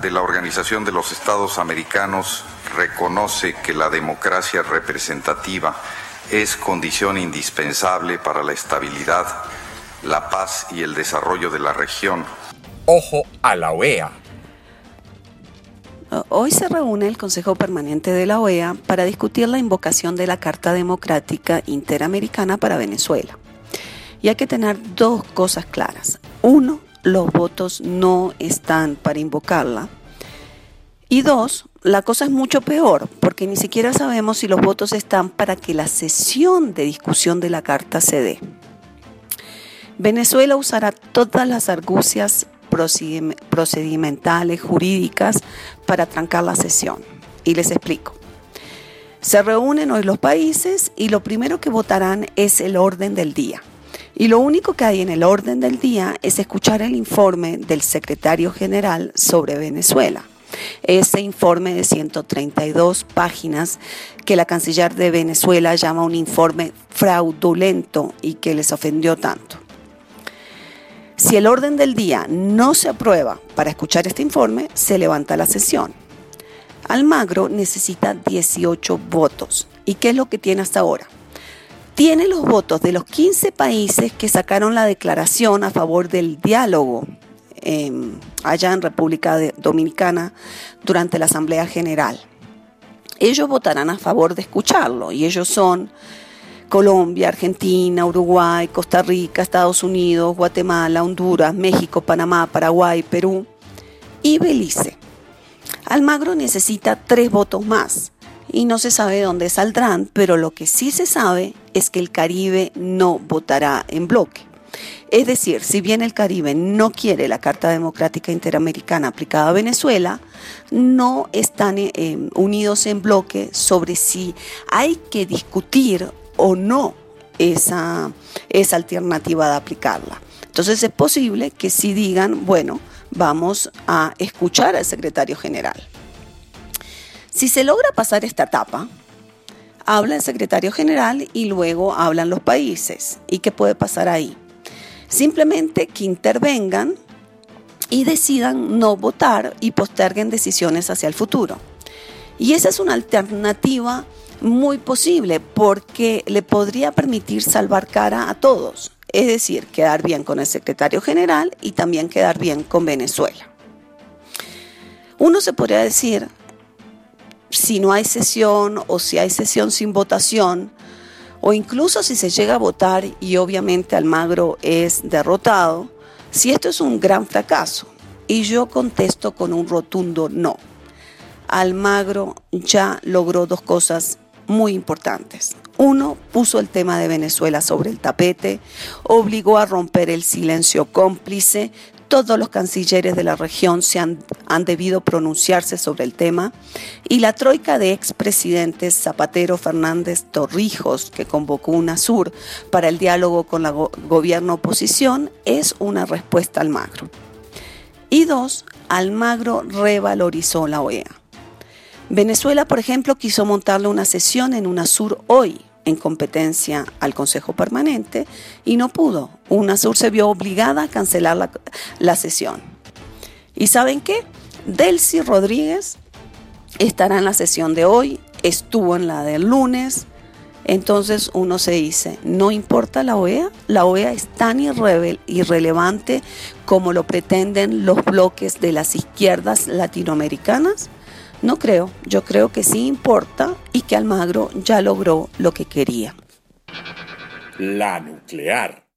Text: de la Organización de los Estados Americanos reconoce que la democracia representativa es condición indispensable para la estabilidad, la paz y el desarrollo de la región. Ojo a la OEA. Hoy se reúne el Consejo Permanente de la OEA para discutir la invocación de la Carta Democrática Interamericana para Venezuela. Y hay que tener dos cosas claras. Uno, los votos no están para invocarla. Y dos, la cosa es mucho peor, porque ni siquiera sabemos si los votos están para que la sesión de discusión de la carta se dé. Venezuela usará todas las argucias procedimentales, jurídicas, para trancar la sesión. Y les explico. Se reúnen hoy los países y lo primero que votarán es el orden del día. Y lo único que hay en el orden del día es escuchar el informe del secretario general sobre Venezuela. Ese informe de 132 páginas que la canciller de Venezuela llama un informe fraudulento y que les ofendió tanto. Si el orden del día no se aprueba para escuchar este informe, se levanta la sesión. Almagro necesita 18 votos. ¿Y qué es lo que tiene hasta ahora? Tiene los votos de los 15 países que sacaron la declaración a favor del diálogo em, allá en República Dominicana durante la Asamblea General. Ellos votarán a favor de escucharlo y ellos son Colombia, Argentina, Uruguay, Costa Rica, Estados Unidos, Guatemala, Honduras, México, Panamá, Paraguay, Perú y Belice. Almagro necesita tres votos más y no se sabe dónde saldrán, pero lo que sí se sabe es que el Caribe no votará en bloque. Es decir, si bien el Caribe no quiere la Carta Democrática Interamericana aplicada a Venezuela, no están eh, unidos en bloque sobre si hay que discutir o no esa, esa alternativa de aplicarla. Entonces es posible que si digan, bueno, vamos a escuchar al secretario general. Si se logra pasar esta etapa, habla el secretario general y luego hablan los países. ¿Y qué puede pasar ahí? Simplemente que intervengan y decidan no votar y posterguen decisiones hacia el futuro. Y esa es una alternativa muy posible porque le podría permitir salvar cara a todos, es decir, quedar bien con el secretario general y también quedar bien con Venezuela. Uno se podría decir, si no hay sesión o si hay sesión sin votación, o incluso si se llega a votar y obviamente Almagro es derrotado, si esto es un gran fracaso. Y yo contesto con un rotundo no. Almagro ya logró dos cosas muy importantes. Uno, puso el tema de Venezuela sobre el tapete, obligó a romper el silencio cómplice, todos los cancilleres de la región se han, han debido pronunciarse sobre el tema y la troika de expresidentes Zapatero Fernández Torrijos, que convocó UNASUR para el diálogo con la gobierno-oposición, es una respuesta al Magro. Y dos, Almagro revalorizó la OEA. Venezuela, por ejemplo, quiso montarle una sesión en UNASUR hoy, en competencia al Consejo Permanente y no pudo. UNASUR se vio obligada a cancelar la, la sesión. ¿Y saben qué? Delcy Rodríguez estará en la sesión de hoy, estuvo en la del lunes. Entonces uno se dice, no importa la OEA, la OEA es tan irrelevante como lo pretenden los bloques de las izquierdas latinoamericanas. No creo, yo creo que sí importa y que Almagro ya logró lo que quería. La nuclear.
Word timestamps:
de 0.00 0.10
la 0.10 0.22
Organización 0.22 0.84
de 0.84 0.92
los 0.92 1.12
Estados 1.12 1.58
Americanos 1.58 2.44
reconoce 2.74 3.54
que 3.54 3.74
la 3.74 3.90
democracia 3.90 4.62
representativa 4.62 5.76
es 6.30 6.56
condición 6.56 7.18
indispensable 7.18 8.18
para 8.18 8.42
la 8.42 8.52
estabilidad, 8.52 9.26
la 10.04 10.30
paz 10.30 10.68
y 10.70 10.82
el 10.82 10.94
desarrollo 10.94 11.50
de 11.50 11.58
la 11.58 11.72
región. 11.72 12.24
Ojo 12.86 13.22
a 13.42 13.56
la 13.56 13.72
OEA. 13.72 14.10
Hoy 16.28 16.50
se 16.50 16.68
reúne 16.68 17.06
el 17.06 17.18
Consejo 17.18 17.54
Permanente 17.54 18.10
de 18.10 18.26
la 18.26 18.40
OEA 18.40 18.74
para 18.86 19.04
discutir 19.04 19.48
la 19.48 19.58
invocación 19.58 20.16
de 20.16 20.26
la 20.26 20.40
Carta 20.40 20.72
Democrática 20.72 21.62
Interamericana 21.66 22.56
para 22.56 22.76
Venezuela. 22.76 23.38
Y 24.20 24.28
hay 24.28 24.34
que 24.34 24.48
tener 24.48 24.76
dos 24.96 25.22
cosas 25.22 25.66
claras. 25.66 26.18
Uno, 26.42 26.80
los 27.02 27.32
votos 27.32 27.80
no 27.80 28.32
están 28.38 28.96
para 28.96 29.18
invocarla. 29.18 29.88
Y 31.08 31.22
dos, 31.22 31.66
la 31.82 32.02
cosa 32.02 32.26
es 32.26 32.30
mucho 32.30 32.60
peor, 32.60 33.08
porque 33.20 33.46
ni 33.46 33.56
siquiera 33.56 33.92
sabemos 33.92 34.38
si 34.38 34.48
los 34.48 34.60
votos 34.60 34.92
están 34.92 35.28
para 35.28 35.56
que 35.56 35.74
la 35.74 35.88
sesión 35.88 36.72
de 36.72 36.84
discusión 36.84 37.40
de 37.40 37.50
la 37.50 37.62
carta 37.62 38.00
se 38.00 38.20
dé. 38.20 38.38
Venezuela 39.98 40.56
usará 40.56 40.92
todas 40.92 41.48
las 41.48 41.68
argucias 41.68 42.46
procedimentales, 42.70 44.60
jurídicas, 44.60 45.40
para 45.86 46.06
trancar 46.06 46.44
la 46.44 46.54
sesión. 46.54 47.02
Y 47.44 47.54
les 47.54 47.70
explico. 47.70 48.14
Se 49.20 49.42
reúnen 49.42 49.90
hoy 49.90 50.02
los 50.02 50.18
países 50.18 50.92
y 50.96 51.08
lo 51.08 51.22
primero 51.22 51.60
que 51.60 51.68
votarán 51.70 52.26
es 52.36 52.60
el 52.60 52.76
orden 52.76 53.14
del 53.14 53.34
día. 53.34 53.62
Y 54.20 54.28
lo 54.28 54.38
único 54.38 54.74
que 54.74 54.84
hay 54.84 55.00
en 55.00 55.08
el 55.08 55.22
orden 55.22 55.60
del 55.60 55.80
día 55.80 56.14
es 56.20 56.38
escuchar 56.38 56.82
el 56.82 56.94
informe 56.94 57.56
del 57.56 57.80
secretario 57.80 58.52
general 58.52 59.12
sobre 59.14 59.56
Venezuela. 59.56 60.24
Ese 60.82 61.22
informe 61.22 61.72
de 61.72 61.84
132 61.84 63.04
páginas 63.04 63.78
que 64.26 64.36
la 64.36 64.44
canciller 64.44 64.94
de 64.94 65.10
Venezuela 65.10 65.74
llama 65.74 66.04
un 66.04 66.14
informe 66.14 66.72
fraudulento 66.90 68.12
y 68.20 68.34
que 68.34 68.54
les 68.54 68.72
ofendió 68.72 69.16
tanto. 69.16 69.56
Si 71.16 71.36
el 71.36 71.46
orden 71.46 71.78
del 71.78 71.94
día 71.94 72.26
no 72.28 72.74
se 72.74 72.90
aprueba 72.90 73.40
para 73.54 73.70
escuchar 73.70 74.06
este 74.06 74.20
informe, 74.20 74.68
se 74.74 74.98
levanta 74.98 75.38
la 75.38 75.46
sesión. 75.46 75.94
Almagro 76.88 77.48
necesita 77.48 78.12
18 78.12 78.98
votos. 78.98 79.66
¿Y 79.86 79.94
qué 79.94 80.10
es 80.10 80.14
lo 80.14 80.26
que 80.26 80.36
tiene 80.36 80.60
hasta 80.60 80.80
ahora? 80.80 81.08
Tiene 82.00 82.28
los 82.28 82.40
votos 82.40 82.80
de 82.80 82.92
los 82.92 83.04
15 83.04 83.52
países 83.52 84.10
que 84.10 84.26
sacaron 84.26 84.74
la 84.74 84.86
declaración 84.86 85.62
a 85.64 85.70
favor 85.70 86.08
del 86.08 86.40
diálogo 86.40 87.06
em, 87.56 88.12
allá 88.42 88.72
en 88.72 88.80
República 88.80 89.38
Dominicana 89.58 90.32
durante 90.82 91.18
la 91.18 91.26
Asamblea 91.26 91.66
General. 91.66 92.18
Ellos 93.18 93.46
votarán 93.48 93.90
a 93.90 93.98
favor 93.98 94.34
de 94.34 94.40
escucharlo 94.40 95.12
y 95.12 95.26
ellos 95.26 95.46
son 95.46 95.90
Colombia, 96.70 97.28
Argentina, 97.28 98.06
Uruguay, 98.06 98.68
Costa 98.68 99.02
Rica, 99.02 99.42
Estados 99.42 99.82
Unidos, 99.82 100.34
Guatemala, 100.34 101.04
Honduras, 101.04 101.52
México, 101.52 102.00
Panamá, 102.00 102.46
Paraguay, 102.50 103.02
Perú 103.02 103.44
y 104.22 104.38
Belice. 104.38 104.96
Almagro 105.84 106.34
necesita 106.34 106.96
tres 106.96 107.30
votos 107.30 107.66
más 107.66 108.12
y 108.52 108.64
no 108.64 108.78
se 108.78 108.90
sabe 108.90 109.20
dónde 109.20 109.48
saldrán, 109.48 110.08
pero 110.12 110.36
lo 110.36 110.50
que 110.50 110.66
sí 110.66 110.90
se 110.90 111.06
sabe 111.06 111.54
es 111.80 111.90
que 111.90 111.98
el 111.98 112.10
Caribe 112.10 112.72
no 112.74 113.18
votará 113.18 113.84
en 113.88 114.06
bloque. 114.06 114.42
Es 115.10 115.26
decir, 115.26 115.62
si 115.64 115.80
bien 115.80 116.02
el 116.02 116.14
Caribe 116.14 116.54
no 116.54 116.92
quiere 116.92 117.26
la 117.26 117.40
Carta 117.40 117.70
Democrática 117.70 118.30
Interamericana 118.30 119.08
aplicada 119.08 119.48
a 119.48 119.52
Venezuela, 119.52 120.20
no 120.70 121.28
están 121.32 121.76
eh, 121.78 122.28
unidos 122.34 122.86
en 122.86 123.02
bloque 123.02 123.48
sobre 123.52 123.96
si 123.96 124.34
hay 124.70 124.96
que 125.10 125.26
discutir 125.26 126.08
o 126.36 126.54
no 126.54 126.94
esa, 127.38 128.12
esa 128.48 128.76
alternativa 128.76 129.48
de 129.48 129.56
aplicarla. 129.56 130.20
Entonces 130.44 130.82
es 130.82 130.90
posible 130.90 131.50
que 131.50 131.70
si 131.70 131.94
digan, 131.94 132.46
bueno, 132.46 132.78
vamos 133.10 133.70
a 133.88 134.14
escuchar 134.18 134.76
al 134.76 134.84
secretario 134.84 135.34
general. 135.34 135.82
Si 137.32 137.48
se 137.48 137.64
logra 137.64 137.90
pasar 137.92 138.24
esta 138.24 138.44
etapa, 138.44 138.86
habla 139.86 140.16
el 140.16 140.22
secretario 140.22 140.72
general 140.72 141.28
y 141.32 141.46
luego 141.46 141.94
hablan 141.94 142.30
los 142.30 142.40
países. 142.40 143.18
¿Y 143.28 143.38
qué 143.38 143.52
puede 143.52 143.74
pasar 143.74 144.08
ahí? 144.08 144.36
Simplemente 145.08 145.86
que 145.86 146.04
intervengan 146.04 146.94
y 147.90 148.04
decidan 148.04 148.78
no 148.78 148.96
votar 148.96 149.54
y 149.60 149.72
posterguen 149.72 150.30
decisiones 150.30 150.90
hacia 150.90 151.08
el 151.08 151.14
futuro. 151.14 151.58
Y 152.38 152.54
esa 152.54 152.68
es 152.68 152.80
una 152.80 152.94
alternativa 152.94 154.04
muy 154.40 154.78
posible 154.78 155.40
porque 155.40 156.24
le 156.26 156.42
podría 156.42 156.92
permitir 156.92 157.42
salvar 157.42 157.86
cara 157.86 158.30
a 158.30 158.34
todos, 158.34 158.92
es 159.12 159.26
decir, 159.26 159.66
quedar 159.66 160.02
bien 160.02 160.24
con 160.24 160.38
el 160.38 160.46
secretario 160.46 161.00
general 161.00 161.54
y 161.60 161.72
también 161.72 162.08
quedar 162.08 162.38
bien 162.38 162.62
con 162.62 162.86
Venezuela. 162.86 163.50
Uno 165.18 165.42
se 165.42 165.52
podría 165.52 165.80
decir, 165.80 166.28
si 167.50 167.80
no 167.80 167.92
hay 167.92 168.04
sesión 168.04 168.82
o 168.86 168.98
si 168.98 169.18
hay 169.18 169.30
sesión 169.30 169.70
sin 169.70 169.92
votación, 169.92 170.70
o 171.40 171.52
incluso 171.52 172.02
si 172.02 172.16
se 172.16 172.30
llega 172.30 172.54
a 172.54 172.58
votar 172.58 173.04
y 173.20 173.36
obviamente 173.36 173.96
Almagro 173.96 174.58
es 174.62 175.00
derrotado, 175.04 175.88
si 176.30 176.52
esto 176.52 176.68
es 176.68 176.80
un 176.80 177.00
gran 177.00 177.26
fracaso. 177.26 177.86
Y 178.26 178.42
yo 178.42 178.66
contesto 178.66 179.32
con 179.32 179.52
un 179.52 179.68
rotundo 179.68 180.28
no. 180.28 180.56
Almagro 181.48 182.36
ya 182.52 183.00
logró 183.02 183.46
dos 183.46 183.60
cosas 183.60 184.18
muy 184.46 184.72
importantes. 184.72 185.56
Uno, 185.78 186.16
puso 186.32 186.60
el 186.60 186.68
tema 186.68 186.98
de 186.98 187.08
Venezuela 187.08 187.60
sobre 187.60 187.90
el 187.90 187.98
tapete, 187.98 188.60
obligó 189.02 189.58
a 189.58 189.66
romper 189.66 190.10
el 190.10 190.22
silencio 190.22 190.84
cómplice, 190.86 191.72
todos 192.10 192.36
los 192.38 192.48
cancilleres 192.48 193.14
de 193.14 193.22
la 193.22 193.36
región 193.36 193.82
se 193.82 194.00
han, 194.00 194.18
han 194.46 194.64
debido 194.64 195.00
pronunciarse 195.00 195.78
sobre 195.78 196.02
el 196.02 196.12
tema 196.12 196.52
y 197.08 197.20
la 197.20 197.32
troika 197.32 197.78
de 197.78 197.92
expresidentes 197.92 198.94
Zapatero 198.94 199.56
Fernández 199.56 200.24
Torrijos, 200.30 201.12
que 201.12 201.24
convocó 201.24 201.70
UNASUR 201.70 202.32
para 202.70 202.88
el 202.88 202.98
diálogo 202.98 203.44
con 203.44 203.62
la 203.62 203.70
gobierno-oposición, 203.70 205.30
es 205.44 205.76
una 205.78 206.04
respuesta 206.04 206.60
al 206.60 206.68
Magro. 206.68 207.08
Y 208.10 208.24
dos, 208.24 208.64
Almagro 208.88 209.62
revalorizó 209.62 210.66
la 210.66 210.80
OEA. 210.80 211.06
Venezuela, 212.08 212.66
por 212.66 212.80
ejemplo, 212.80 213.14
quiso 213.14 213.44
montarle 213.44 213.86
una 213.86 214.04
sesión 214.04 214.52
en 214.52 214.66
UNASUR 214.66 215.22
hoy, 215.28 215.60
en 215.84 215.96
competencia 215.96 216.84
al 217.00 217.14
Consejo 217.14 217.52
Permanente 217.52 218.26
y 218.64 218.76
no 218.76 218.88
pudo. 218.88 219.30
UNASUR 219.48 219.96
se 219.96 220.10
vio 220.10 220.28
obligada 220.28 220.82
a 220.82 220.88
cancelar 220.88 221.36
la, 221.36 221.50
la 221.98 222.16
sesión. 222.16 222.62
¿Y 223.54 223.66
saben 223.66 224.00
qué? 224.00 224.24
Delcy 224.66 225.20
Rodríguez 225.20 225.98
estará 226.78 227.18
en 227.18 227.24
la 227.24 227.34
sesión 227.34 227.74
de 227.74 227.84
hoy, 227.84 228.20
estuvo 228.42 228.96
en 228.96 229.06
la 229.06 229.22
del 229.22 229.42
lunes. 229.42 230.06
Entonces 230.64 231.30
uno 231.34 231.58
se 231.58 231.72
dice, 231.72 232.18
no 232.22 232.50
importa 232.50 233.02
la 233.02 233.16
OEA, 233.16 233.50
la 233.66 233.86
OEA 233.86 234.12
es 234.12 234.28
tan 234.28 234.60
irrelevante 234.60 236.22
como 236.64 236.92
lo 236.92 237.06
pretenden 237.06 237.84
los 237.84 238.04
bloques 238.04 238.60
de 238.60 238.72
las 238.72 238.94
izquierdas 238.94 239.66
latinoamericanas. 239.66 240.90
No 241.42 241.58
creo, 241.58 241.90
yo 242.04 242.22
creo 242.22 242.50
que 242.50 242.62
sí 242.62 242.86
importa 242.86 243.54
y 243.72 243.82
que 243.82 243.96
Almagro 243.96 244.50
ya 244.62 244.82
logró 244.82 245.30
lo 245.38 245.52
que 245.52 245.64
quería. 245.64 246.14
La 247.58 247.98
nuclear. 248.00 248.89